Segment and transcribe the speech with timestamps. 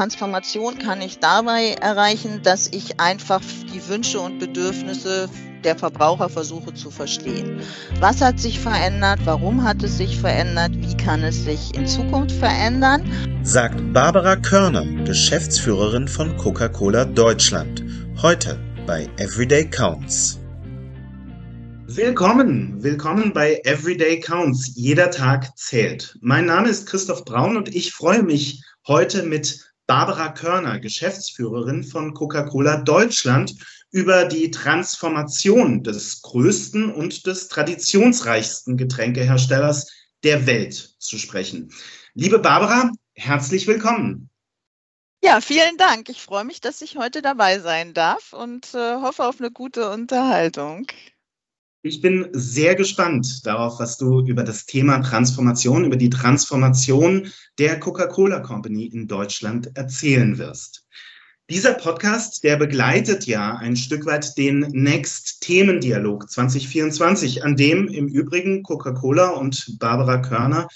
[0.00, 5.28] Transformation kann ich dabei erreichen, dass ich einfach die Wünsche und Bedürfnisse
[5.62, 7.60] der Verbraucher versuche zu verstehen.
[7.98, 9.20] Was hat sich verändert?
[9.26, 10.70] Warum hat es sich verändert?
[10.74, 13.04] Wie kann es sich in Zukunft verändern?
[13.42, 17.84] Sagt Barbara Körner, Geschäftsführerin von Coca-Cola Deutschland.
[18.22, 20.40] Heute bei Everyday Counts.
[21.88, 24.72] Willkommen, willkommen bei Everyday Counts.
[24.76, 26.16] Jeder Tag zählt.
[26.22, 32.14] Mein Name ist Christoph Braun und ich freue mich heute mit Barbara Körner, Geschäftsführerin von
[32.14, 33.56] Coca-Cola Deutschland,
[33.90, 39.90] über die Transformation des größten und des traditionsreichsten Getränkeherstellers
[40.22, 41.72] der Welt zu sprechen.
[42.14, 44.30] Liebe Barbara, herzlich willkommen.
[45.24, 46.08] Ja, vielen Dank.
[46.08, 49.90] Ich freue mich, dass ich heute dabei sein darf und äh, hoffe auf eine gute
[49.90, 50.86] Unterhaltung.
[51.82, 57.80] Ich bin sehr gespannt darauf, was du über das Thema Transformation, über die Transformation der
[57.80, 60.86] Coca-Cola Company in Deutschland erzählen wirst.
[61.48, 68.08] Dieser Podcast, der begleitet ja ein Stück weit den Next Themendialog 2024, an dem im
[68.08, 70.68] Übrigen Coca-Cola und Barbara Körner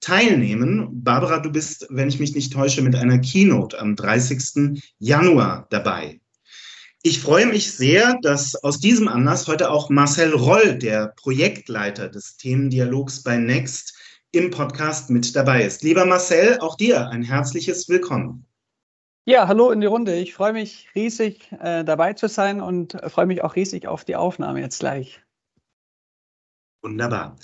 [0.00, 1.04] teilnehmen.
[1.04, 4.82] Barbara, du bist, wenn ich mich nicht täusche, mit einer Keynote am 30.
[4.98, 6.20] Januar dabei.
[7.02, 12.36] Ich freue mich sehr, dass aus diesem Anlass heute auch Marcel Roll, der Projektleiter des
[12.36, 13.96] Themendialogs bei Next,
[14.32, 15.84] im Podcast mit dabei ist.
[15.84, 18.44] Lieber Marcel, auch dir ein herzliches Willkommen.
[19.26, 20.16] Ja, hallo in die Runde.
[20.16, 24.16] Ich freue mich riesig äh, dabei zu sein und freue mich auch riesig auf die
[24.16, 25.22] Aufnahme jetzt gleich.
[26.82, 27.36] Wunderbar.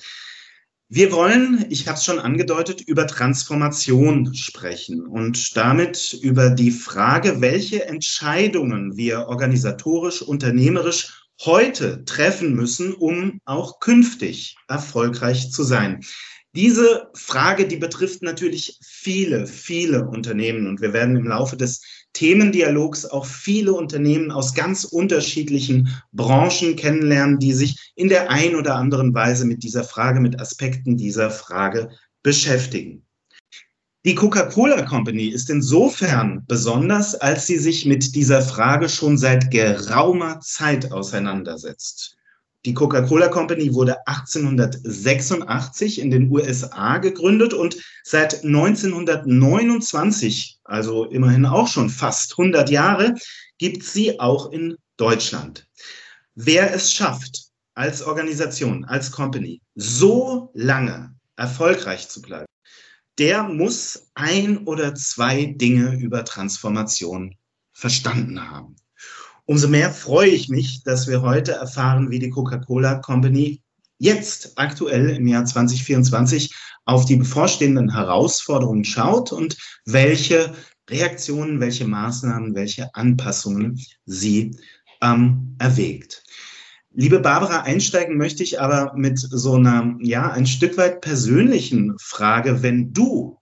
[0.95, 7.41] Wir wollen, ich habe es schon angedeutet, über Transformation sprechen und damit über die Frage,
[7.41, 16.01] welche Entscheidungen wir organisatorisch, unternehmerisch heute treffen müssen, um auch künftig erfolgreich zu sein.
[16.55, 23.05] Diese Frage, die betrifft natürlich viele, viele Unternehmen und wir werden im Laufe des Themendialogs
[23.05, 29.13] auch viele Unternehmen aus ganz unterschiedlichen Branchen kennenlernen, die sich in der ein oder anderen
[29.13, 31.91] Weise mit dieser Frage, mit Aspekten dieser Frage
[32.23, 33.05] beschäftigen.
[34.07, 40.41] Die Coca-Cola Company ist insofern besonders, als sie sich mit dieser Frage schon seit geraumer
[40.41, 42.17] Zeit auseinandersetzt.
[42.67, 51.69] Die Coca-Cola Company wurde 1886 in den USA gegründet und seit 1929, also immerhin auch
[51.69, 53.17] schon fast 100 Jahre,
[53.59, 55.67] gibt sie auch in Deutschland.
[56.35, 62.47] Wer es schafft, als Organisation, als Company, so lange erfolgreich zu bleiben,
[63.19, 67.35] der muss ein oder zwei Dinge über Transformation
[67.73, 68.77] verstanden haben.
[69.47, 73.63] Umso mehr freue ich mich, dass wir heute erfahren, wie die Coca-Cola Company
[73.99, 76.55] jetzt aktuell im Jahr 2024
[76.87, 80.55] auf die bevorstehenden Herausforderungen schaut und welche
[80.89, 84.59] Reaktionen, welche Maßnahmen, welche Anpassungen sie
[85.03, 86.25] ähm, erwägt.
[86.93, 92.63] Liebe Barbara, einsteigen möchte ich aber mit so einer, ja, ein Stück weit persönlichen Frage.
[92.63, 93.41] Wenn du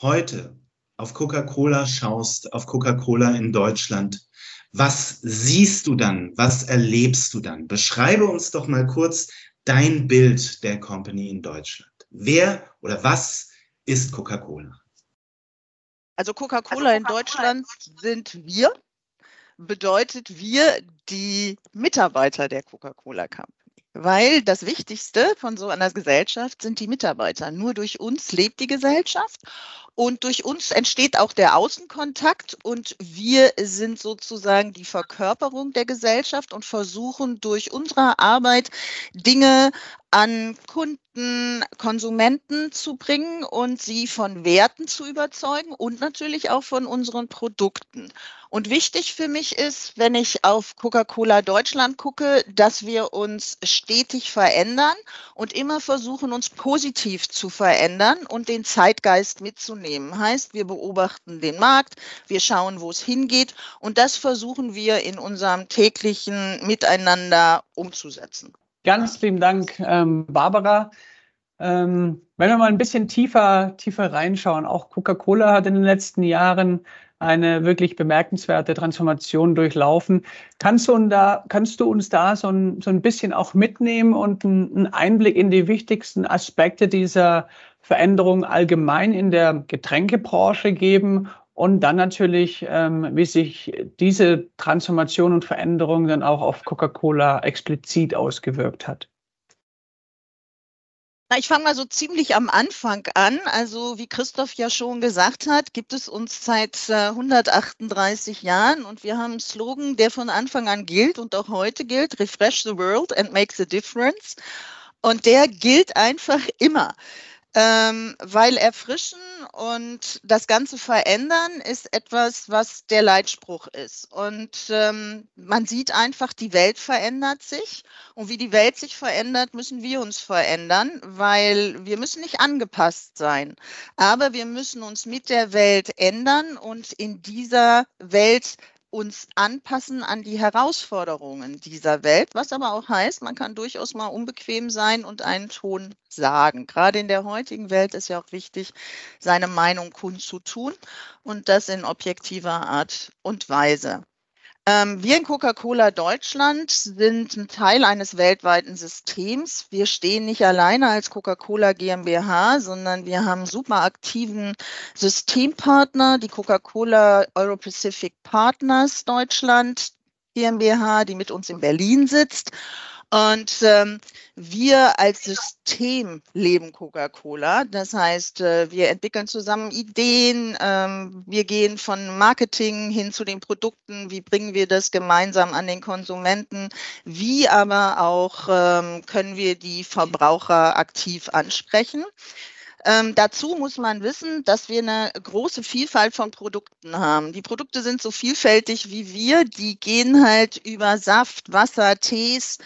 [0.00, 0.56] heute
[0.96, 4.26] auf Coca-Cola schaust, auf Coca-Cola in Deutschland,
[4.72, 6.32] was siehst du dann?
[6.36, 7.66] Was erlebst du dann?
[7.66, 9.28] Beschreibe uns doch mal kurz
[9.64, 11.92] dein Bild der Company in Deutschland.
[12.10, 13.50] Wer oder was
[13.84, 14.80] ist Coca-Cola?
[16.16, 17.66] Also Coca-Cola also Coca in Deutschland
[18.00, 18.72] sind wir,
[19.58, 23.52] bedeutet wir die Mitarbeiter der Coca-Cola Company.
[23.92, 27.50] Weil das Wichtigste von so einer Gesellschaft sind die Mitarbeiter.
[27.50, 29.40] Nur durch uns lebt die Gesellschaft
[29.96, 36.52] und durch uns entsteht auch der Außenkontakt und wir sind sozusagen die Verkörperung der Gesellschaft
[36.52, 38.70] und versuchen durch unsere Arbeit
[39.14, 39.72] Dinge
[40.10, 46.86] an Kunden, Konsumenten zu bringen und sie von Werten zu überzeugen und natürlich auch von
[46.86, 48.12] unseren Produkten.
[48.48, 54.30] Und wichtig für mich ist, wenn ich auf Coca-Cola Deutschland gucke, dass wir uns stetig
[54.30, 54.94] verändern
[55.34, 59.85] und immer versuchen, uns positiv zu verändern und den Zeitgeist mitzunehmen.
[59.86, 65.18] Heißt, wir beobachten den Markt, wir schauen, wo es hingeht und das versuchen wir in
[65.18, 68.52] unserem täglichen Miteinander umzusetzen.
[68.84, 70.90] Ganz lieben Dank, ähm, Barbara.
[71.58, 76.22] Ähm, wenn wir mal ein bisschen tiefer, tiefer reinschauen, auch Coca-Cola hat in den letzten
[76.22, 76.84] Jahren
[77.18, 80.26] eine wirklich bemerkenswerte Transformation durchlaufen.
[80.58, 84.12] Kannst du, uns da, kannst du uns da so ein, so ein bisschen auch mitnehmen
[84.12, 87.48] und einen Einblick in die wichtigsten Aspekte dieser
[87.86, 95.44] Veränderung allgemein in der Getränkebranche geben und dann natürlich, ähm, wie sich diese Transformation und
[95.44, 99.08] Veränderung dann auch auf Coca-Cola explizit ausgewirkt hat.
[101.30, 103.38] Na, ich fange mal so ziemlich am Anfang an.
[103.44, 109.04] Also wie Christoph ja schon gesagt hat, gibt es uns seit 138 äh, Jahren und
[109.04, 112.76] wir haben einen Slogan, der von Anfang an gilt und auch heute gilt, Refresh the
[112.76, 114.34] World and Make the Difference.
[115.02, 116.92] Und der gilt einfach immer
[117.56, 119.18] ähm, weil erfrischen
[119.52, 124.12] und das Ganze verändern ist etwas, was der Leitspruch ist.
[124.12, 127.84] Und ähm, man sieht einfach, die Welt verändert sich.
[128.14, 133.16] Und wie die Welt sich verändert, müssen wir uns verändern, weil wir müssen nicht angepasst
[133.16, 133.56] sein.
[133.96, 138.58] Aber wir müssen uns mit der Welt ändern und in dieser Welt
[138.90, 144.06] uns anpassen an die Herausforderungen dieser Welt, was aber auch heißt, man kann durchaus mal
[144.06, 146.66] unbequem sein und einen Ton sagen.
[146.66, 148.72] Gerade in der heutigen Welt ist ja auch wichtig,
[149.18, 150.74] seine Meinung kundzutun
[151.22, 154.02] und das in objektiver Art und Weise.
[154.68, 159.66] Ähm, wir in Coca-Cola Deutschland sind ein Teil eines weltweiten Systems.
[159.70, 164.54] Wir stehen nicht alleine als Coca-Cola GmbH, sondern wir haben super aktiven
[164.94, 169.92] Systempartner, die Coca-Cola Euro-Pacific Partners Deutschland
[170.34, 172.50] GmbH, die mit uns in Berlin sitzt.
[173.10, 174.00] Und ähm,
[174.34, 177.64] wir als System leben Coca-Cola.
[177.64, 183.38] Das heißt, äh, wir entwickeln zusammen Ideen, ähm, wir gehen von Marketing hin zu den
[183.40, 186.68] Produkten, wie bringen wir das gemeinsam an den Konsumenten,
[187.04, 192.04] wie aber auch ähm, können wir die Verbraucher aktiv ansprechen.
[192.86, 197.32] Ähm, dazu muss man wissen, dass wir eine große Vielfalt von Produkten haben.
[197.32, 199.44] Die Produkte sind so vielfältig wie wir.
[199.44, 202.58] Die gehen halt über Saft, Wasser, Tees,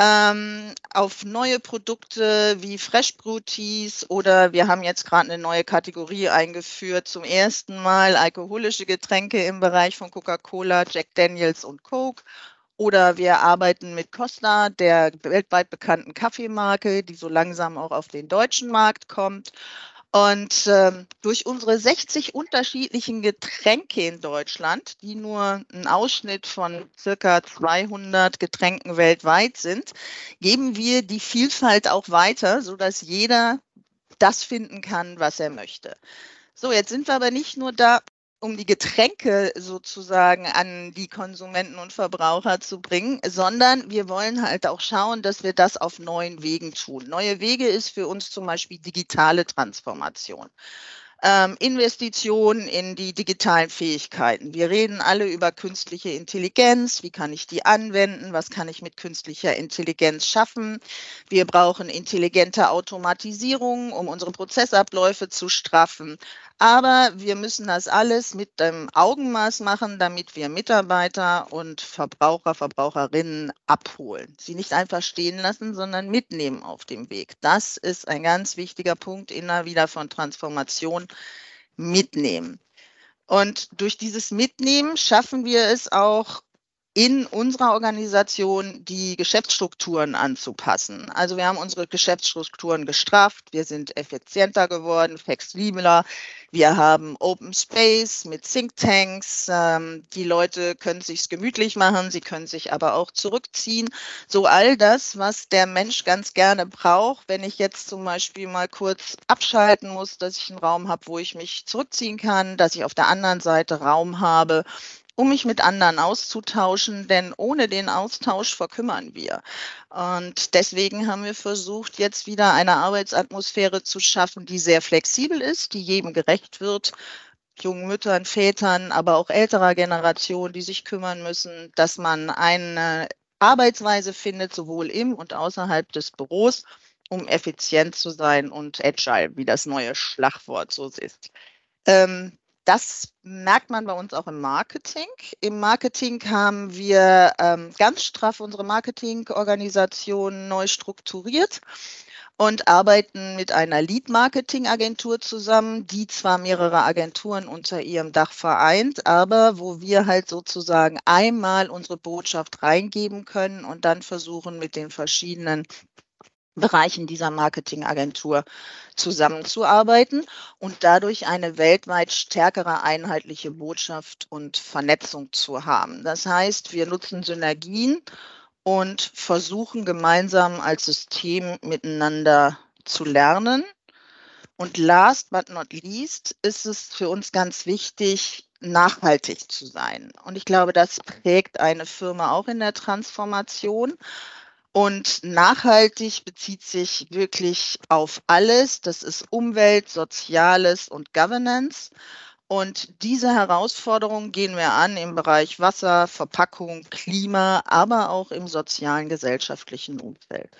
[0.00, 5.62] ähm, auf neue Produkte wie Fresh Brew Teas oder wir haben jetzt gerade eine neue
[5.62, 12.24] Kategorie eingeführt, zum ersten Mal alkoholische Getränke im Bereich von Coca-Cola, Jack Daniels und Coke.
[12.80, 18.26] Oder wir arbeiten mit Costa, der weltweit bekannten Kaffeemarke, die so langsam auch auf den
[18.26, 19.52] deutschen Markt kommt.
[20.12, 27.42] Und ähm, durch unsere 60 unterschiedlichen Getränke in Deutschland, die nur ein Ausschnitt von circa
[27.42, 29.92] 200 Getränken weltweit sind,
[30.40, 33.58] geben wir die Vielfalt auch weiter, sodass jeder
[34.18, 35.98] das finden kann, was er möchte.
[36.54, 38.00] So, jetzt sind wir aber nicht nur da,
[38.40, 44.66] um die Getränke sozusagen an die Konsumenten und Verbraucher zu bringen, sondern wir wollen halt
[44.66, 47.04] auch schauen, dass wir das auf neuen Wegen tun.
[47.06, 50.48] Neue Wege ist für uns zum Beispiel digitale Transformation
[51.22, 54.54] ähm, Investitionen in die digitalen Fähigkeiten.
[54.54, 57.02] Wir reden alle über künstliche Intelligenz.
[57.02, 58.32] Wie kann ich die anwenden?
[58.32, 60.80] Was kann ich mit künstlicher Intelligenz schaffen?
[61.28, 66.18] Wir brauchen intelligente Automatisierung, um unsere Prozessabläufe zu straffen.
[66.62, 73.50] Aber wir müssen das alles mit dem Augenmaß machen, damit wir Mitarbeiter und Verbraucher, Verbraucherinnen
[73.66, 74.36] abholen.
[74.38, 77.32] Sie nicht einfach stehen lassen, sondern mitnehmen auf dem Weg.
[77.40, 81.08] Das ist ein ganz wichtiger Punkt immer wieder von Transformation
[81.76, 82.60] mitnehmen.
[83.26, 86.42] Und durch dieses Mitnehmen schaffen wir es auch,
[87.00, 91.08] in unserer Organisation die Geschäftsstrukturen anzupassen.
[91.08, 96.04] Also wir haben unsere Geschäftsstrukturen gestrafft, wir sind effizienter geworden, flexibler,
[96.52, 102.46] wir haben Open Space mit Thinktanks, ähm, die Leute können sich gemütlich machen, sie können
[102.46, 103.88] sich aber auch zurückziehen.
[104.28, 108.68] So all das, was der Mensch ganz gerne braucht, wenn ich jetzt zum Beispiel mal
[108.68, 112.84] kurz abschalten muss, dass ich einen Raum habe, wo ich mich zurückziehen kann, dass ich
[112.84, 114.64] auf der anderen Seite Raum habe,
[115.16, 119.42] um mich mit anderen auszutauschen, denn ohne den Austausch verkümmern wir.
[119.90, 125.74] Und deswegen haben wir versucht, jetzt wieder eine Arbeitsatmosphäre zu schaffen, die sehr flexibel ist,
[125.74, 126.92] die jedem gerecht wird,
[127.60, 134.12] jungen Müttern, Vätern, aber auch älterer Generation, die sich kümmern müssen, dass man eine Arbeitsweise
[134.12, 136.64] findet, sowohl im und außerhalb des Büros,
[137.08, 141.30] um effizient zu sein und agile, wie das neue Schlagwort so ist.
[141.86, 142.38] Ähm,
[142.70, 145.08] das merkt man bei uns auch im Marketing.
[145.40, 151.62] Im Marketing haben wir ähm, ganz straff unsere Marketingorganisation neu strukturiert
[152.36, 159.58] und arbeiten mit einer Lead-Marketing-Agentur zusammen, die zwar mehrere Agenturen unter ihrem Dach vereint, aber
[159.58, 165.66] wo wir halt sozusagen einmal unsere Botschaft reingeben können und dann versuchen mit den verschiedenen
[166.54, 168.44] Bereichen dieser Marketingagentur
[168.96, 170.26] zusammenzuarbeiten
[170.58, 176.04] und dadurch eine weltweit stärkere einheitliche Botschaft und Vernetzung zu haben.
[176.04, 178.02] Das heißt, wir nutzen Synergien
[178.62, 183.64] und versuchen gemeinsam als System miteinander zu lernen.
[184.56, 190.12] Und last but not least ist es für uns ganz wichtig, nachhaltig zu sein.
[190.24, 193.94] Und ich glaube, das prägt eine Firma auch in der Transformation.
[194.72, 198.80] Und nachhaltig bezieht sich wirklich auf alles.
[198.80, 201.90] Das ist Umwelt, Soziales und Governance.
[202.46, 209.08] Und diese Herausforderungen gehen wir an im Bereich Wasser, Verpackung, Klima, aber auch im sozialen,
[209.08, 210.50] gesellschaftlichen Umfeld.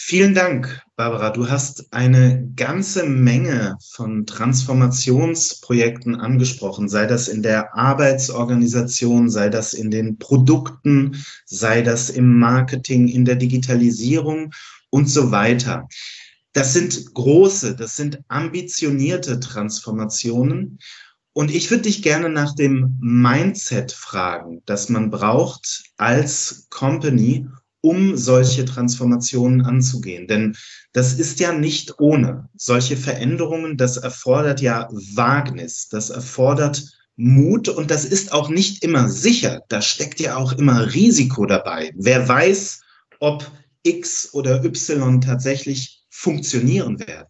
[0.00, 1.30] Vielen Dank, Barbara.
[1.30, 9.74] Du hast eine ganze Menge von Transformationsprojekten angesprochen, sei das in der Arbeitsorganisation, sei das
[9.74, 14.52] in den Produkten, sei das im Marketing, in der Digitalisierung
[14.88, 15.88] und so weiter.
[16.52, 20.78] Das sind große, das sind ambitionierte Transformationen.
[21.32, 27.48] Und ich würde dich gerne nach dem Mindset fragen, das man braucht als Company,
[27.80, 30.26] um solche Transformationen anzugehen.
[30.26, 30.56] Denn
[30.92, 32.48] das ist ja nicht ohne.
[32.56, 36.82] Solche Veränderungen, das erfordert ja Wagnis, das erfordert
[37.16, 39.62] Mut und das ist auch nicht immer sicher.
[39.68, 41.92] Da steckt ja auch immer Risiko dabei.
[41.96, 42.80] Wer weiß,
[43.20, 43.50] ob
[43.82, 47.28] X oder Y tatsächlich funktionieren werden.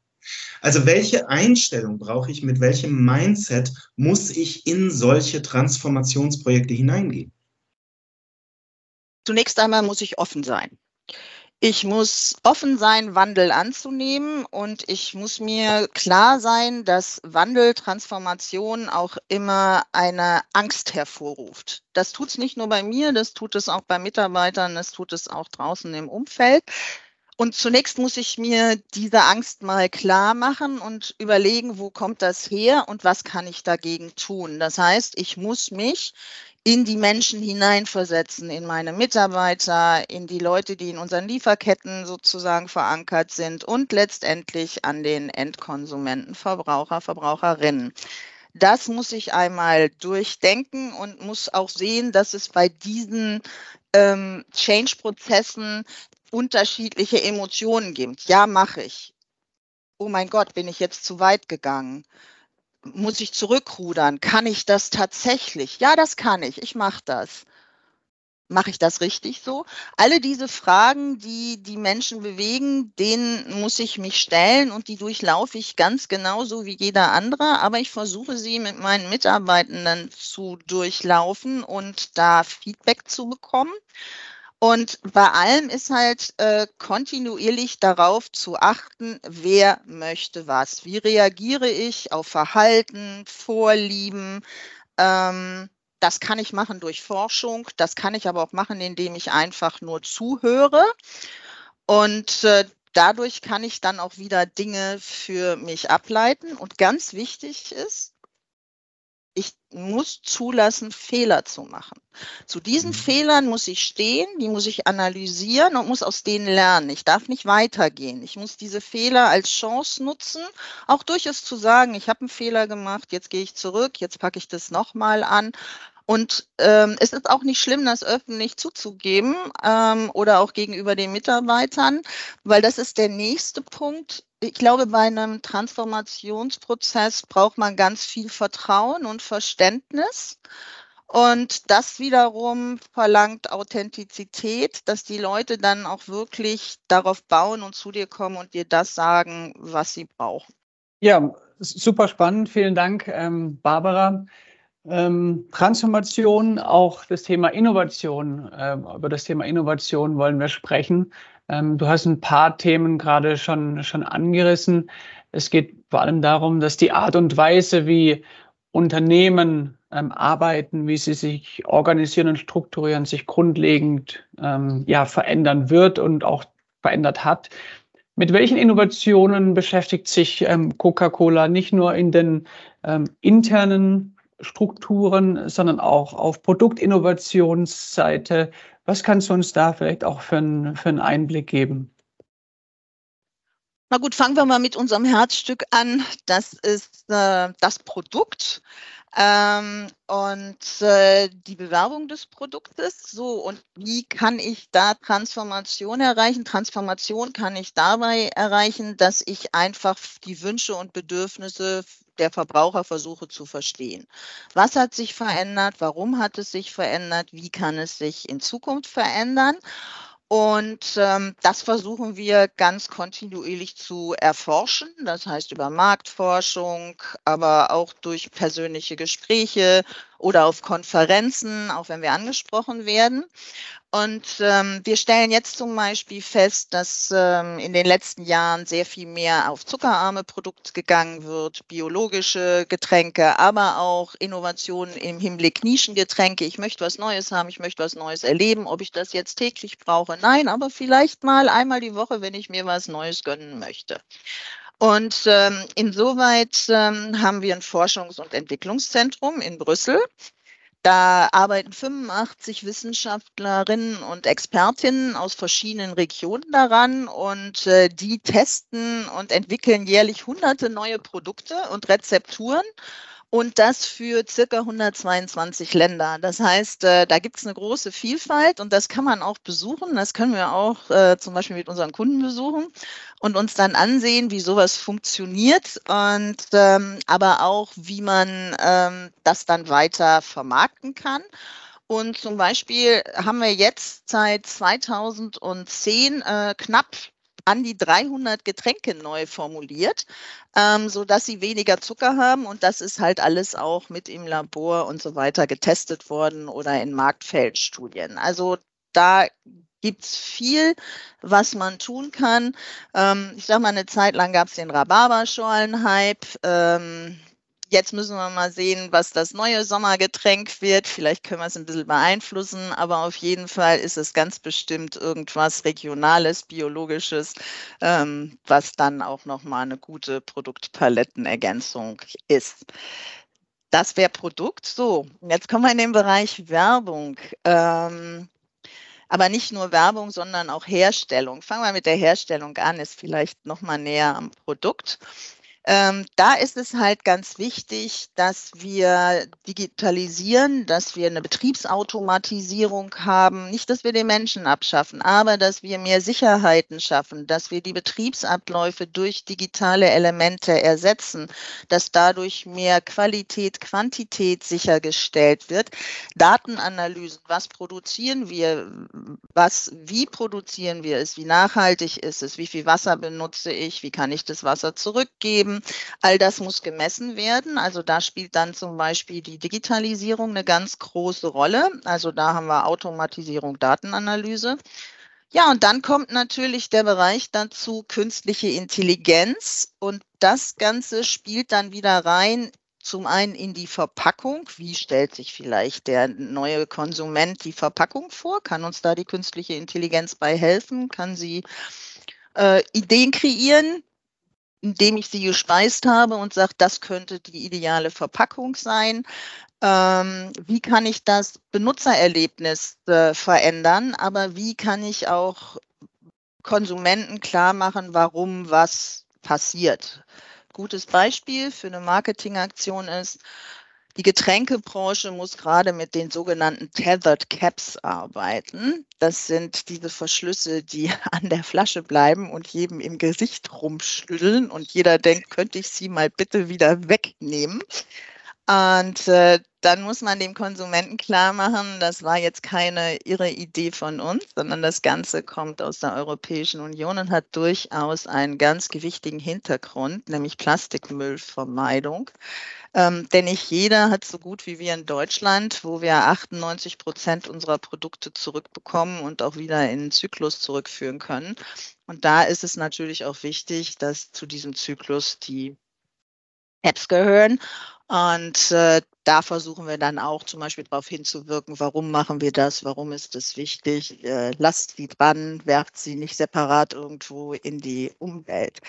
[0.61, 7.33] Also welche Einstellung brauche ich, mit welchem Mindset muss ich in solche Transformationsprojekte hineingehen?
[9.29, 10.79] Zunächst einmal muss ich offen sein.
[11.61, 18.89] Ich muss offen sein, Wandel anzunehmen und ich muss mir klar sein, dass Wandel, Transformation
[18.89, 21.83] auch immer eine Angst hervorruft.
[21.93, 25.13] Das tut es nicht nur bei mir, das tut es auch bei Mitarbeitern, das tut
[25.13, 26.65] es auch draußen im Umfeld.
[27.37, 32.51] Und zunächst muss ich mir diese Angst mal klar machen und überlegen, wo kommt das
[32.51, 34.59] her und was kann ich dagegen tun.
[34.59, 36.15] Das heißt, ich muss mich
[36.65, 42.69] in die Menschen hineinversetzen, in meine Mitarbeiter, in die Leute, die in unseren Lieferketten sozusagen
[42.69, 47.95] verankert sind und letztendlich an den Endkonsumenten, Verbraucher, Verbraucherinnen.
[48.55, 53.41] Das muss ich einmal durchdenken und muss auch sehen, dass es bei diesen
[53.95, 55.85] ähm, Change-Prozessen
[56.31, 58.25] unterschiedliche Emotionen gibt.
[58.29, 59.15] Ja, mache ich.
[59.99, 62.05] Oh mein Gott, bin ich jetzt zu weit gegangen?
[62.85, 64.21] Muss ich zurückrudern?
[64.21, 65.81] Kann ich das tatsächlich?
[65.81, 66.63] Ja, das kann ich.
[66.63, 67.45] Ich mache das.
[68.51, 69.67] Mache ich das richtig so?
[69.99, 75.59] Alle diese Fragen, die die Menschen bewegen, denen muss ich mich stellen und die durchlaufe
[75.59, 77.61] ich ganz genauso wie jeder andere.
[77.61, 83.73] Aber ich versuche sie mit meinen Mitarbeitenden zu durchlaufen und da Feedback zu bekommen.
[84.61, 90.85] Und bei allem ist halt äh, kontinuierlich darauf zu achten, wer möchte was.
[90.85, 94.45] Wie reagiere ich auf Verhalten, Vorlieben?
[94.97, 99.31] Ähm, das kann ich machen durch Forschung, das kann ich aber auch machen, indem ich
[99.31, 100.85] einfach nur zuhöre.
[101.87, 106.57] Und äh, dadurch kann ich dann auch wieder Dinge für mich ableiten.
[106.57, 108.12] Und ganz wichtig ist,
[109.38, 112.00] ich muss zulassen, Fehler zu machen.
[112.47, 112.95] Zu diesen mhm.
[112.95, 116.90] Fehlern muss ich stehen, die muss ich analysieren und muss aus denen lernen.
[116.90, 118.23] Ich darf nicht weitergehen.
[118.23, 120.42] Ich muss diese Fehler als Chance nutzen,
[120.87, 124.38] auch durchaus zu sagen, ich habe einen Fehler gemacht, jetzt gehe ich zurück, jetzt packe
[124.38, 125.52] ich das nochmal an.
[126.04, 131.12] Und ähm, es ist auch nicht schlimm, das öffentlich zuzugeben ähm, oder auch gegenüber den
[131.12, 132.00] Mitarbeitern,
[132.45, 138.28] weil das ist der nächste Punkt ich glaube, bei einem Transformationsprozess braucht man ganz viel
[138.28, 140.38] Vertrauen und Verständnis.
[141.07, 147.90] Und das wiederum verlangt Authentizität, dass die Leute dann auch wirklich darauf bauen und zu
[147.90, 150.52] dir kommen und dir das sagen, was sie brauchen.
[151.00, 152.50] Ja, super spannend.
[152.50, 154.26] Vielen Dank, ähm, Barbara.
[154.85, 158.52] Ähm, Transformation, auch das Thema Innovation.
[158.52, 161.12] Äh, über das Thema Innovation wollen wir sprechen.
[161.49, 164.90] Ähm, du hast ein paar Themen gerade schon, schon angerissen.
[165.33, 168.25] Es geht vor allem darum, dass die Art und Weise, wie
[168.73, 175.99] Unternehmen ähm, arbeiten, wie sie sich organisieren und strukturieren, sich grundlegend ähm, ja, verändern wird
[175.99, 176.45] und auch
[176.83, 177.50] verändert hat.
[178.17, 182.47] Mit welchen Innovationen beschäftigt sich ähm, Coca-Cola nicht nur in den
[182.85, 188.50] ähm, internen Strukturen, sondern auch auf Produktinnovationsseite,
[188.88, 191.95] was kannst du uns da vielleicht auch für, ein, für einen Einblick geben?
[193.90, 196.02] Na gut, fangen wir mal mit unserem Herzstück an.
[196.25, 198.62] Das ist äh, das Produkt
[199.14, 203.02] ähm, und äh, die Bewerbung des Produktes.
[203.02, 206.47] So, und wie kann ich da Transformation erreichen?
[206.47, 211.85] Transformation kann ich dabei erreichen, dass ich einfach die Wünsche und Bedürfnisse
[212.19, 214.07] der Verbraucher versuche zu verstehen.
[214.55, 215.77] Was hat sich verändert?
[215.79, 217.29] Warum hat es sich verändert?
[217.33, 219.57] Wie kann es sich in Zukunft verändern?
[220.29, 227.95] Und ähm, das versuchen wir ganz kontinuierlich zu erforschen, das heißt über Marktforschung, aber auch
[227.95, 229.85] durch persönliche Gespräche
[230.19, 233.25] oder auf Konferenzen, auch wenn wir angesprochen werden.
[233.91, 238.85] Und ähm, wir stellen jetzt zum Beispiel fest, dass ähm, in den letzten Jahren sehr
[238.85, 246.45] viel mehr auf zuckerarme Produkte gegangen wird, biologische Getränke, aber auch Innovationen im Hinblick Nischengetränke.
[246.45, 248.67] Ich möchte was Neues haben, ich möchte was Neues erleben.
[248.67, 250.19] Ob ich das jetzt täglich brauche?
[250.21, 254.03] Nein, aber vielleicht mal einmal die Woche, wenn ich mir was Neues gönnen möchte.
[254.79, 259.99] Und ähm, insoweit ähm, haben wir ein Forschungs- und Entwicklungszentrum in Brüssel.
[260.83, 269.33] Da arbeiten 85 Wissenschaftlerinnen und Expertinnen aus verschiedenen Regionen daran und äh, die testen und
[269.33, 272.63] entwickeln jährlich hunderte neue Produkte und Rezepturen
[273.31, 276.19] und das für circa 122 Länder.
[276.21, 279.95] Das heißt, äh, da gibt es eine große Vielfalt und das kann man auch besuchen.
[279.95, 282.69] Das können wir auch äh, zum Beispiel mit unseren Kunden besuchen
[283.21, 289.45] und uns dann ansehen, wie sowas funktioniert und ähm, aber auch, wie man ähm, das
[289.45, 291.23] dann weiter vermarkten kann.
[291.87, 296.97] Und zum Beispiel haben wir jetzt seit 2010 äh, knapp
[297.49, 300.05] an die 300 Getränke neu formuliert,
[300.55, 302.45] ähm, sodass sie weniger Zucker haben.
[302.45, 306.81] Und das ist halt alles auch mit im Labor und so weiter getestet worden oder
[306.83, 308.19] in Marktfeldstudien.
[308.19, 308.59] Also
[308.93, 309.26] da
[309.81, 310.75] gibt es viel,
[311.23, 312.55] was man tun kann.
[312.95, 316.26] Ähm, ich sage mal, eine Zeit lang gab es den Rhabarberschorlen-Hype.
[316.43, 317.19] Ähm,
[317.71, 320.87] Jetzt müssen wir mal sehen, was das neue Sommergetränk wird.
[320.87, 324.97] Vielleicht können wir es ein bisschen beeinflussen, aber auf jeden Fall ist es ganz bestimmt
[324.97, 327.35] irgendwas Regionales, Biologisches,
[327.83, 332.65] ähm, was dann auch nochmal eine gute Produktpalettenergänzung ist.
[333.71, 334.65] Das wäre Produkt.
[334.65, 337.19] So, jetzt kommen wir in den Bereich Werbung.
[337.45, 338.31] Ähm,
[339.11, 341.43] aber nicht nur Werbung, sondern auch Herstellung.
[341.43, 344.99] Fangen wir mit der Herstellung an, ist vielleicht nochmal näher am Produkt.
[345.71, 353.51] Ähm, da ist es halt ganz wichtig, dass wir digitalisieren, dass wir eine Betriebsautomatisierung haben.
[353.51, 357.75] Nicht, dass wir den Menschen abschaffen, aber dass wir mehr Sicherheiten schaffen, dass wir die
[357.75, 361.27] Betriebsabläufe durch digitale Elemente ersetzen,
[361.69, 365.69] dass dadurch mehr Qualität, Quantität sichergestellt wird.
[366.17, 368.73] Datenanalysen, was produzieren wir,
[369.35, 373.90] was, wie produzieren wir es, wie nachhaltig ist es, wie viel Wasser benutze ich, wie
[373.90, 375.58] kann ich das Wasser zurückgeben
[376.01, 377.59] All das muss gemessen werden.
[377.59, 381.71] Also da spielt dann zum Beispiel die Digitalisierung eine ganz große Rolle.
[381.85, 384.59] Also da haben wir Automatisierung, Datenanalyse.
[385.31, 389.75] Ja, und dann kommt natürlich der Bereich dazu künstliche Intelligenz.
[389.79, 392.51] Und das Ganze spielt dann wieder rein
[392.88, 394.49] zum einen in die Verpackung.
[394.57, 398.42] Wie stellt sich vielleicht der neue Konsument die Verpackung vor?
[398.42, 400.88] Kann uns da die künstliche Intelligenz bei helfen?
[400.88, 401.44] Kann sie
[402.35, 403.83] äh, Ideen kreieren,
[404.61, 409.05] indem ich sie gespeist habe und sage, das könnte die ideale Verpackung sein.
[409.61, 415.57] Ähm, wie kann ich das Benutzererlebnis äh, verändern, aber wie kann ich auch
[416.42, 420.03] Konsumenten klar machen, warum was passiert.
[420.55, 423.18] Gutes Beispiel für eine Marketingaktion ist,
[423.99, 428.87] die Getränkebranche muss gerade mit den sogenannten Tethered Caps arbeiten.
[429.01, 434.73] Das sind diese Verschlüsse, die an der Flasche bleiben und jedem im Gesicht rumschütteln und
[434.73, 437.61] jeder denkt, könnte ich sie mal bitte wieder wegnehmen.
[438.47, 443.73] Und äh, dann muss man dem Konsumenten klar machen, das war jetzt keine irre Idee
[443.73, 448.68] von uns, sondern das Ganze kommt aus der Europäischen Union und hat durchaus einen ganz
[448.68, 452.11] gewichtigen Hintergrund, nämlich Plastikmüllvermeidung.
[452.75, 457.29] Ähm, denn nicht jeder hat so gut wie wir in Deutschland, wo wir 98 Prozent
[457.29, 461.35] unserer Produkte zurückbekommen und auch wieder in den Zyklus zurückführen können.
[461.87, 465.57] Und da ist es natürlich auch wichtig, dass zu diesem Zyklus die
[466.62, 467.40] Apps gehören.
[467.88, 472.62] Und äh, da versuchen wir dann auch zum Beispiel darauf hinzuwirken, warum machen wir das,
[472.62, 477.90] warum ist das wichtig, äh, lasst sie dran, werft sie nicht separat irgendwo in die
[477.98, 478.61] Umwelt.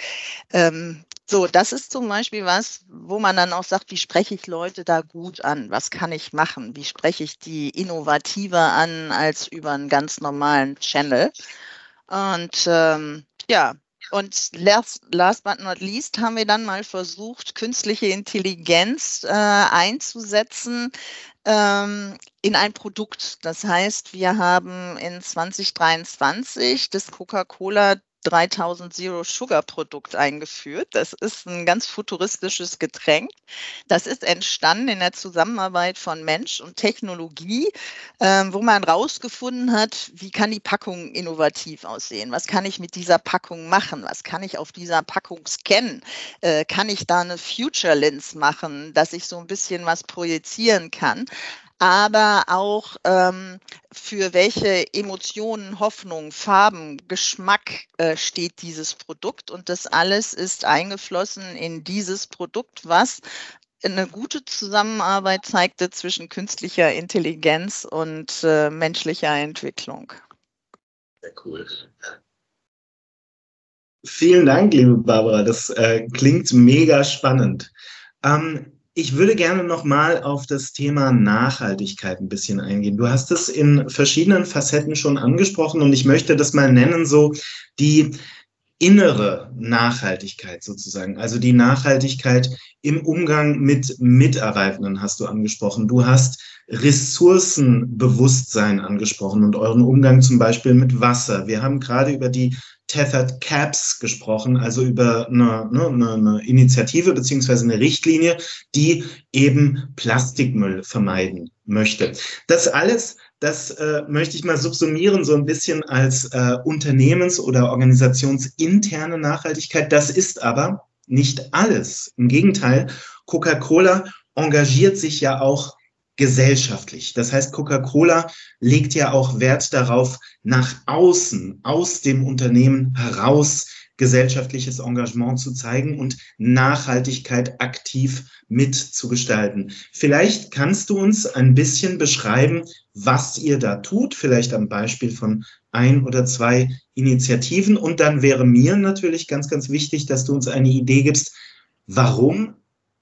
[0.54, 4.48] Ähm, so, das ist zum Beispiel was, wo man dann auch sagt, wie spreche ich
[4.48, 5.70] Leute da gut an?
[5.70, 6.76] Was kann ich machen?
[6.78, 11.32] Wie spreche ich die innovativer an als über einen ganz normalen Channel?
[12.08, 13.76] Und ähm, ja,
[14.12, 20.92] und last, last but not least haben wir dann mal versucht, künstliche Intelligenz äh, einzusetzen
[21.46, 23.46] ähm, in ein Produkt.
[23.46, 30.90] Das heißt, wir haben in 2023 das Coca-Cola 3000 Zero Sugar Produkt eingeführt.
[30.92, 33.32] Das ist ein ganz futuristisches Getränk.
[33.88, 37.72] Das ist entstanden in der Zusammenarbeit von Mensch und Technologie,
[38.20, 42.32] äh, wo man herausgefunden hat, wie kann die Packung innovativ aussehen?
[42.32, 44.04] Was kann ich mit dieser Packung machen?
[44.04, 46.02] Was kann ich auf dieser Packung scannen?
[46.42, 50.92] Äh, kann ich da eine Future Lens machen, dass ich so ein bisschen was projizieren
[50.92, 51.26] kann?
[51.80, 53.60] Aber auch ähm,
[53.92, 59.50] für welche Emotionen, Hoffnung, Farben, Geschmack äh, steht dieses Produkt.
[59.50, 63.22] Und das alles ist eingeflossen in dieses Produkt, was
[63.84, 70.12] eine gute Zusammenarbeit zeigte zwischen künstlicher Intelligenz und äh, menschlicher Entwicklung.
[71.22, 71.66] Sehr cool.
[74.06, 75.44] Vielen Dank, liebe Barbara.
[75.44, 77.72] Das äh, klingt mega spannend.
[78.24, 82.98] Ähm, ich würde gerne nochmal auf das Thema Nachhaltigkeit ein bisschen eingehen.
[82.98, 87.34] Du hast es in verschiedenen Facetten schon angesprochen und ich möchte das mal nennen, so
[87.80, 88.12] die
[88.80, 92.50] innere Nachhaltigkeit sozusagen, also die Nachhaltigkeit
[92.82, 95.90] im Umgang mit Mitarbeitenden hast du angesprochen.
[95.90, 101.48] Du hast Ressourcenbewusstsein angesprochen und euren Umgang zum Beispiel mit Wasser.
[101.48, 102.56] Wir haben gerade über die
[102.88, 108.38] Tethered Caps gesprochen, also über eine, ne, eine, eine Initiative beziehungsweise eine Richtlinie,
[108.76, 112.14] die eben Plastikmüll vermeiden möchte.
[112.48, 117.72] Das alles, das äh, möchte ich mal subsumieren, so ein bisschen als äh, Unternehmens- oder
[117.72, 119.92] organisationsinterne Nachhaltigkeit.
[119.92, 122.14] Das ist aber nicht alles.
[122.18, 122.88] Im Gegenteil,
[123.26, 124.04] Coca-Cola
[124.36, 125.78] engagiert sich ja auch
[126.18, 127.14] gesellschaftlich.
[127.14, 128.28] Das heißt, Coca-Cola
[128.60, 133.68] legt ja auch Wert darauf, nach außen, aus dem Unternehmen heraus
[134.00, 139.72] gesellschaftliches Engagement zu zeigen und Nachhaltigkeit aktiv mitzugestalten.
[139.92, 142.64] Vielleicht kannst du uns ein bisschen beschreiben,
[142.96, 147.78] was ihr da tut, vielleicht am Beispiel von ein oder zwei Initiativen.
[147.78, 151.36] Und dann wäre mir natürlich ganz, ganz wichtig, dass du uns eine Idee gibst,
[151.86, 152.56] warum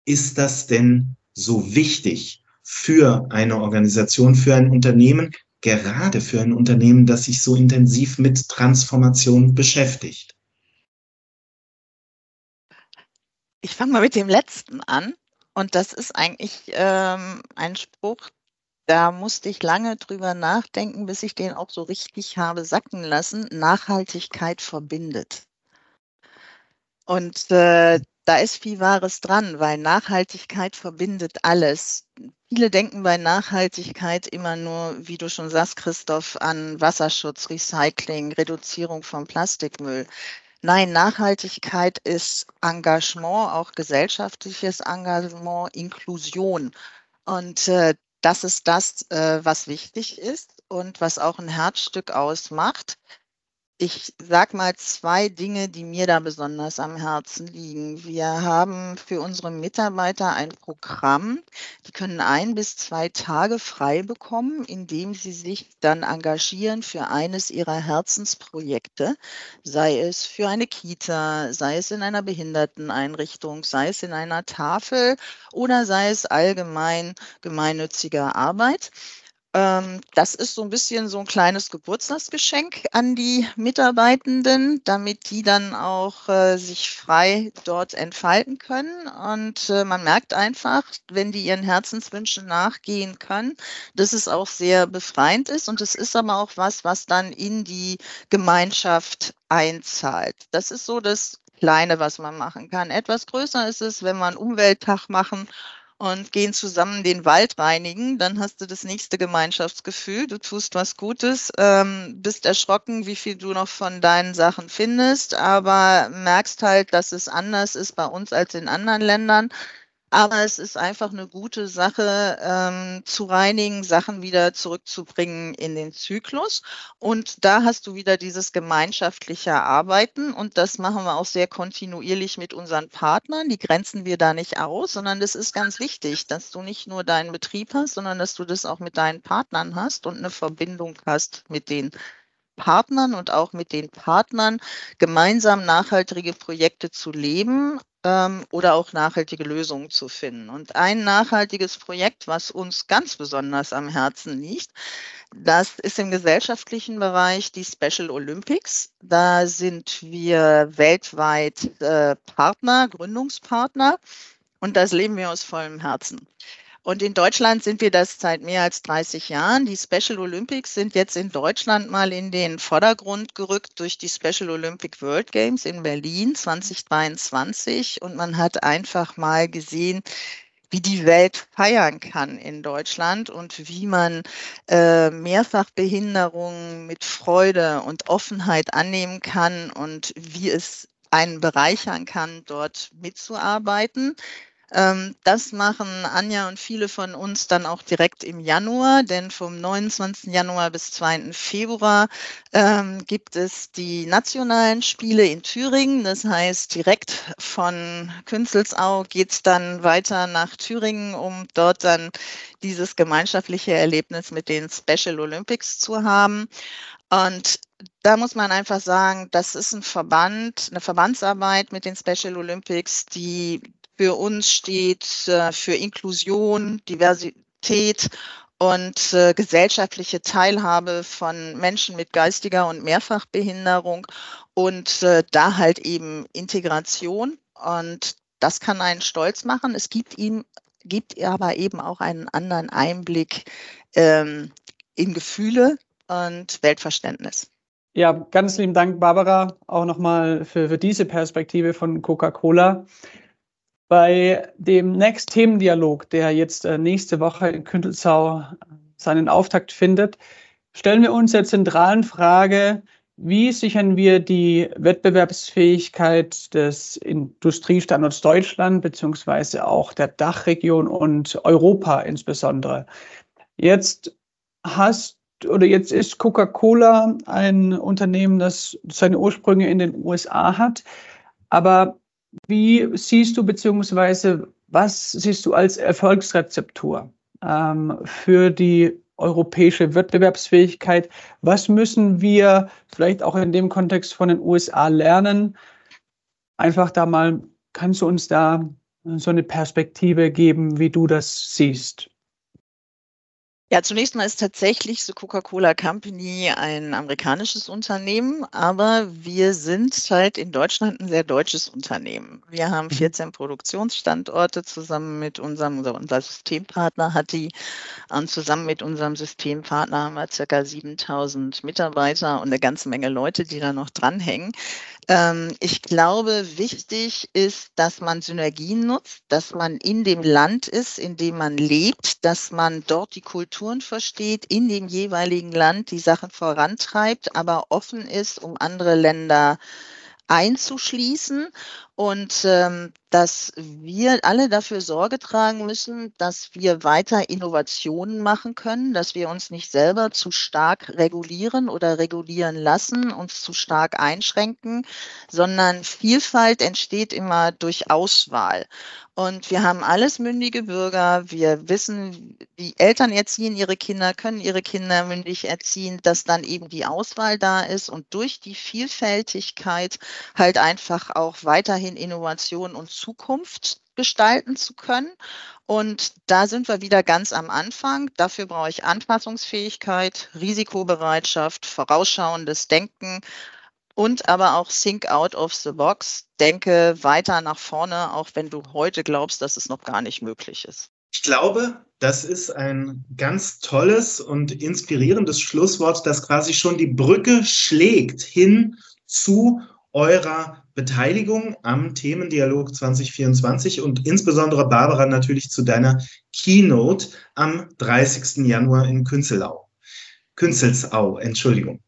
[0.03, 2.43] ist das denn so wichtig?
[2.69, 5.31] für eine Organisation, für ein Unternehmen,
[5.61, 10.35] gerade für ein Unternehmen, das sich so intensiv mit Transformation beschäftigt?
[13.61, 15.13] Ich fange mal mit dem letzten an.
[15.53, 18.29] Und das ist eigentlich ähm, ein Spruch,
[18.87, 23.45] da musste ich lange drüber nachdenken, bis ich den auch so richtig habe sacken lassen.
[23.51, 25.43] Nachhaltigkeit verbindet.
[27.05, 32.05] Und äh, da ist viel Wahres dran, weil Nachhaltigkeit verbindet alles.
[32.47, 39.03] Viele denken bei Nachhaltigkeit immer nur, wie du schon sagst, Christoph, an Wasserschutz, Recycling, Reduzierung
[39.03, 40.07] von Plastikmüll.
[40.61, 46.71] Nein, Nachhaltigkeit ist Engagement, auch gesellschaftliches Engagement, Inklusion.
[47.25, 52.97] Und äh, das ist das, äh, was wichtig ist und was auch ein Herzstück ausmacht.
[53.79, 58.03] Ich sag mal zwei Dinge, die mir da besonders am Herzen liegen.
[58.03, 61.43] Wir haben für unsere Mitarbeiter ein Programm.
[61.85, 67.51] Die können ein bis zwei Tage frei bekommen, indem sie sich dann engagieren für eines
[67.51, 69.15] ihrer Herzensprojekte,
[69.63, 75.17] sei es für eine Kita, sei es in einer Behinderteneinrichtung, sei es in einer Tafel
[75.51, 78.89] oder sei es allgemein gemeinnütziger Arbeit.
[79.57, 85.41] Ähm, das ist so ein bisschen so ein kleines Geburtstagsgeschenk an die Mitarbeitenden, damit die
[85.41, 89.07] dann auch äh, sich frei dort entfalten können.
[89.07, 93.57] Und äh, man merkt einfach, wenn die ihren Herzenswünschen nachgehen können,
[93.95, 95.69] dass es auch sehr befreiend ist.
[95.69, 97.97] Und es ist aber auch was, was dann in die
[98.29, 100.35] Gemeinschaft einzahlt.
[100.51, 102.91] Das ist so das Kleine, was man machen kann.
[102.91, 105.47] Etwas größer ist es, wenn einen Umwelttag machen
[105.97, 110.27] und gehen zusammen den Wald reinigen, dann hast du das nächste Gemeinschaftsgefühl.
[110.27, 115.33] Du tust was Gutes, ähm, bist erschrocken, wie viel du noch von deinen Sachen findest,
[115.33, 119.49] aber merkst halt, dass es anders ist bei uns als in anderen Ländern.
[120.09, 125.91] Aber es ist einfach eine gute Sache, ähm, zu reinigen, Sachen wieder zurückzubringen in den
[125.91, 126.61] Zyklus.
[126.97, 130.33] Und da hast du wieder dieses gemeinschaftliche Arbeiten.
[130.33, 133.49] Und das machen wir auch sehr kontinuierlich mit unseren Partnern.
[133.49, 137.03] Die grenzen wir da nicht aus, sondern das ist ganz wichtig, dass du nicht nur
[137.03, 140.97] deinen Betrieb hast, sondern dass du das auch mit deinen Partnern hast und eine Verbindung
[141.05, 141.91] hast mit den
[142.57, 144.59] Partnern und auch mit den Partnern
[144.97, 150.49] gemeinsam nachhaltige Projekte zu leben ähm, oder auch nachhaltige Lösungen zu finden.
[150.49, 154.71] Und ein nachhaltiges Projekt, was uns ganz besonders am Herzen liegt,
[155.35, 158.91] das ist im gesellschaftlichen Bereich die Special Olympics.
[159.01, 163.99] Da sind wir weltweit äh, Partner, Gründungspartner
[164.59, 166.27] und das leben wir aus vollem Herzen.
[166.87, 169.65] Und in Deutschland sind wir das seit mehr als 30 Jahren.
[169.65, 174.49] Die Special Olympics sind jetzt in Deutschland mal in den Vordergrund gerückt durch die Special
[174.49, 178.01] Olympic World Games in Berlin 2023.
[178.01, 180.01] Und man hat einfach mal gesehen,
[180.71, 184.23] wie die Welt feiern kann in Deutschland und wie man
[184.69, 192.91] äh, Mehrfachbehinderungen mit Freude und Offenheit annehmen kann und wie es einen bereichern kann, dort
[192.93, 194.15] mitzuarbeiten.
[194.71, 199.61] Ähm, das machen Anja und viele von uns dann auch direkt im Januar, denn vom
[199.61, 200.33] 29.
[200.33, 201.31] Januar bis 2.
[201.31, 202.09] Februar
[202.51, 206.03] ähm, gibt es die nationalen Spiele in Thüringen.
[206.03, 212.09] Das heißt, direkt von Künzelsau geht es dann weiter nach Thüringen, um dort dann
[212.61, 216.49] dieses gemeinschaftliche Erlebnis mit den Special Olympics zu haben.
[217.09, 217.59] Und
[218.03, 223.05] da muss man einfach sagen, das ist ein Verband, eine Verbandsarbeit mit den Special Olympics,
[223.05, 223.61] die
[223.97, 228.09] für uns steht äh, für Inklusion, Diversität
[228.59, 234.07] und äh, gesellschaftliche Teilhabe von Menschen mit geistiger und Mehrfachbehinderung
[234.53, 237.37] und äh, da halt eben Integration.
[237.53, 239.75] Und das kann einen stolz machen.
[239.75, 240.45] Es gibt ihm
[240.85, 243.43] gibt aber eben auch einen anderen Einblick
[243.95, 244.51] ähm,
[244.95, 247.51] in Gefühle und Weltverständnis.
[247.93, 252.85] Ja, ganz lieben Dank, Barbara, auch nochmal für, für diese Perspektive von Coca-Cola.
[253.87, 258.43] Bei dem Next Themendialog, der jetzt äh, nächste Woche in Kündelsau äh,
[258.97, 260.17] seinen Auftakt findet,
[260.73, 262.83] stellen wir uns der zentralen Frage,
[263.15, 272.85] wie sichern wir die Wettbewerbsfähigkeit des Industriestandorts Deutschland beziehungsweise auch der Dachregion und Europa insbesondere?
[273.57, 274.15] Jetzt
[274.63, 280.83] hast oder jetzt ist Coca-Cola ein Unternehmen, das seine Ursprünge in den USA hat,
[281.49, 281.99] aber
[282.47, 287.11] wie siehst du beziehungsweise was siehst du als Erfolgsrezeptur
[287.41, 291.09] ähm, für die europäische Wettbewerbsfähigkeit?
[291.41, 295.57] Was müssen wir vielleicht auch in dem Kontext von den USA lernen?
[296.57, 297.41] Einfach da mal,
[297.73, 298.67] kannst du uns da
[299.03, 302.09] so eine Perspektive geben, wie du das siehst?
[303.69, 310.37] Ja, zunächst mal ist tatsächlich The Coca-Cola Company ein amerikanisches Unternehmen, aber wir sind halt
[310.37, 312.41] in Deutschland ein sehr deutsches Unternehmen.
[312.49, 313.31] Wir haben 14 mhm.
[313.33, 317.51] Produktionsstandorte zusammen mit unserem, unser Systempartner hat die
[318.09, 323.43] und zusammen mit unserem Systempartner haben wir circa 7000 Mitarbeiter und eine ganze Menge Leute,
[323.43, 324.53] die da noch dranhängen.
[325.09, 330.99] Ähm, ich glaube, wichtig ist, dass man Synergien nutzt, dass man in dem Land ist,
[330.99, 335.99] in dem man lebt, dass man dort die Kulturen versteht, in dem jeweiligen Land die
[335.99, 339.59] Sachen vorantreibt, aber offen ist, um andere Länder
[340.27, 341.47] einzuschließen
[341.97, 348.93] und ähm, dass wir alle dafür Sorge tragen müssen, dass wir weiter Innovationen machen können,
[348.93, 354.85] dass wir uns nicht selber zu stark regulieren oder regulieren lassen, uns zu stark einschränken,
[355.31, 358.67] sondern Vielfalt entsteht immer durch Auswahl.
[359.15, 361.23] Und wir haben alles mündige Bürger.
[361.31, 366.69] Wir wissen, wie Eltern erziehen ihre Kinder, können ihre Kinder mündig erziehen, dass dann eben
[366.69, 369.97] die Auswahl da ist und durch die Vielfältigkeit
[370.35, 375.11] halt einfach auch weiterhin Innovation und Zukunft gestalten zu können.
[375.65, 378.09] Und da sind wir wieder ganz am Anfang.
[378.17, 383.21] Dafür brauche ich Anpassungsfähigkeit, Risikobereitschaft, vorausschauendes Denken
[383.95, 386.27] und aber auch Think out of the box.
[386.39, 390.65] Denke weiter nach vorne, auch wenn du heute glaubst, dass es noch gar nicht möglich
[390.65, 390.91] ist.
[391.11, 397.43] Ich glaube, das ist ein ganz tolles und inspirierendes Schlusswort, das quasi schon die Brücke
[397.43, 399.61] schlägt hin zu
[399.93, 405.97] eurer Beteiligung am Themendialog 2024 und insbesondere Barbara natürlich zu deiner
[406.31, 408.45] Keynote am 30.
[408.45, 409.67] Januar in Künzelau.
[410.35, 411.81] Künzelsau, Entschuldigung.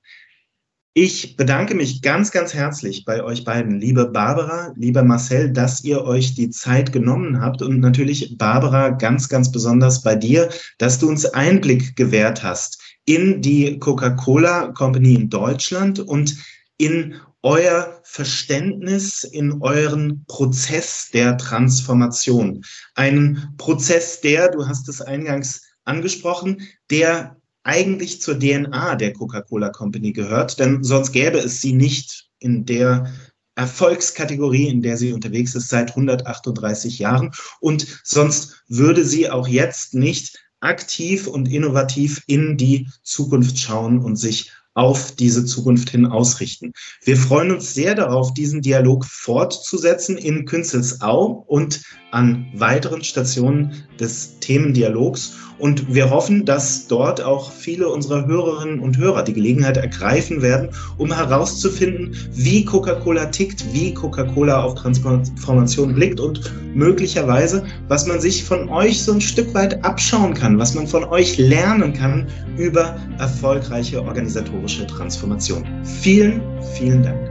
[0.96, 6.04] Ich bedanke mich ganz, ganz herzlich bei euch beiden, liebe Barbara, lieber Marcel, dass ihr
[6.04, 10.50] euch die Zeit genommen habt und natürlich Barbara ganz, ganz besonders bei dir,
[10.80, 16.36] dass du uns Einblick gewährt hast in die Coca-Cola Company in Deutschland und
[16.80, 22.64] in euer Verständnis, in euren Prozess der Transformation.
[22.96, 30.12] Einen Prozess, der, du hast es eingangs angesprochen, der eigentlich zur DNA der Coca-Cola Company
[30.12, 33.12] gehört, denn sonst gäbe es sie nicht in der
[33.56, 37.32] Erfolgskategorie, in der sie unterwegs ist seit 138 Jahren.
[37.60, 44.16] Und sonst würde sie auch jetzt nicht aktiv und innovativ in die Zukunft schauen und
[44.16, 46.72] sich auf diese Zukunft hin ausrichten.
[47.04, 54.40] Wir freuen uns sehr darauf, diesen Dialog fortzusetzen in Künzelsau und an weiteren Stationen des
[54.40, 55.34] Themendialogs.
[55.60, 60.70] Und wir hoffen, dass dort auch viele unserer Hörerinnen und Hörer die Gelegenheit ergreifen werden,
[60.98, 68.46] um herauszufinden, wie Coca-Cola tickt, wie Coca-Cola auf Transformation blickt und möglicherweise, was man sich
[68.46, 72.28] von euch so ein Stück weit abschauen kann, was man von euch lernen kann
[72.58, 75.66] über erfolgreiche organisatorische Transformation.
[75.84, 76.42] Vielen,
[76.76, 77.30] vielen Dank.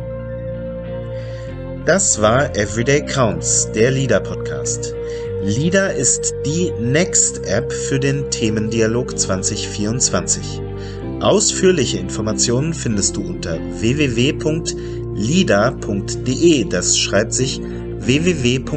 [1.86, 4.94] Das war Everyday Counts, der Leader Podcast.
[5.42, 10.60] LIDA ist die Next App für den Themendialog 2024.
[11.20, 14.74] Ausführliche Informationen findest du unter www.lida.de.
[16.64, 18.68] Das schreibt sich www.leada.de.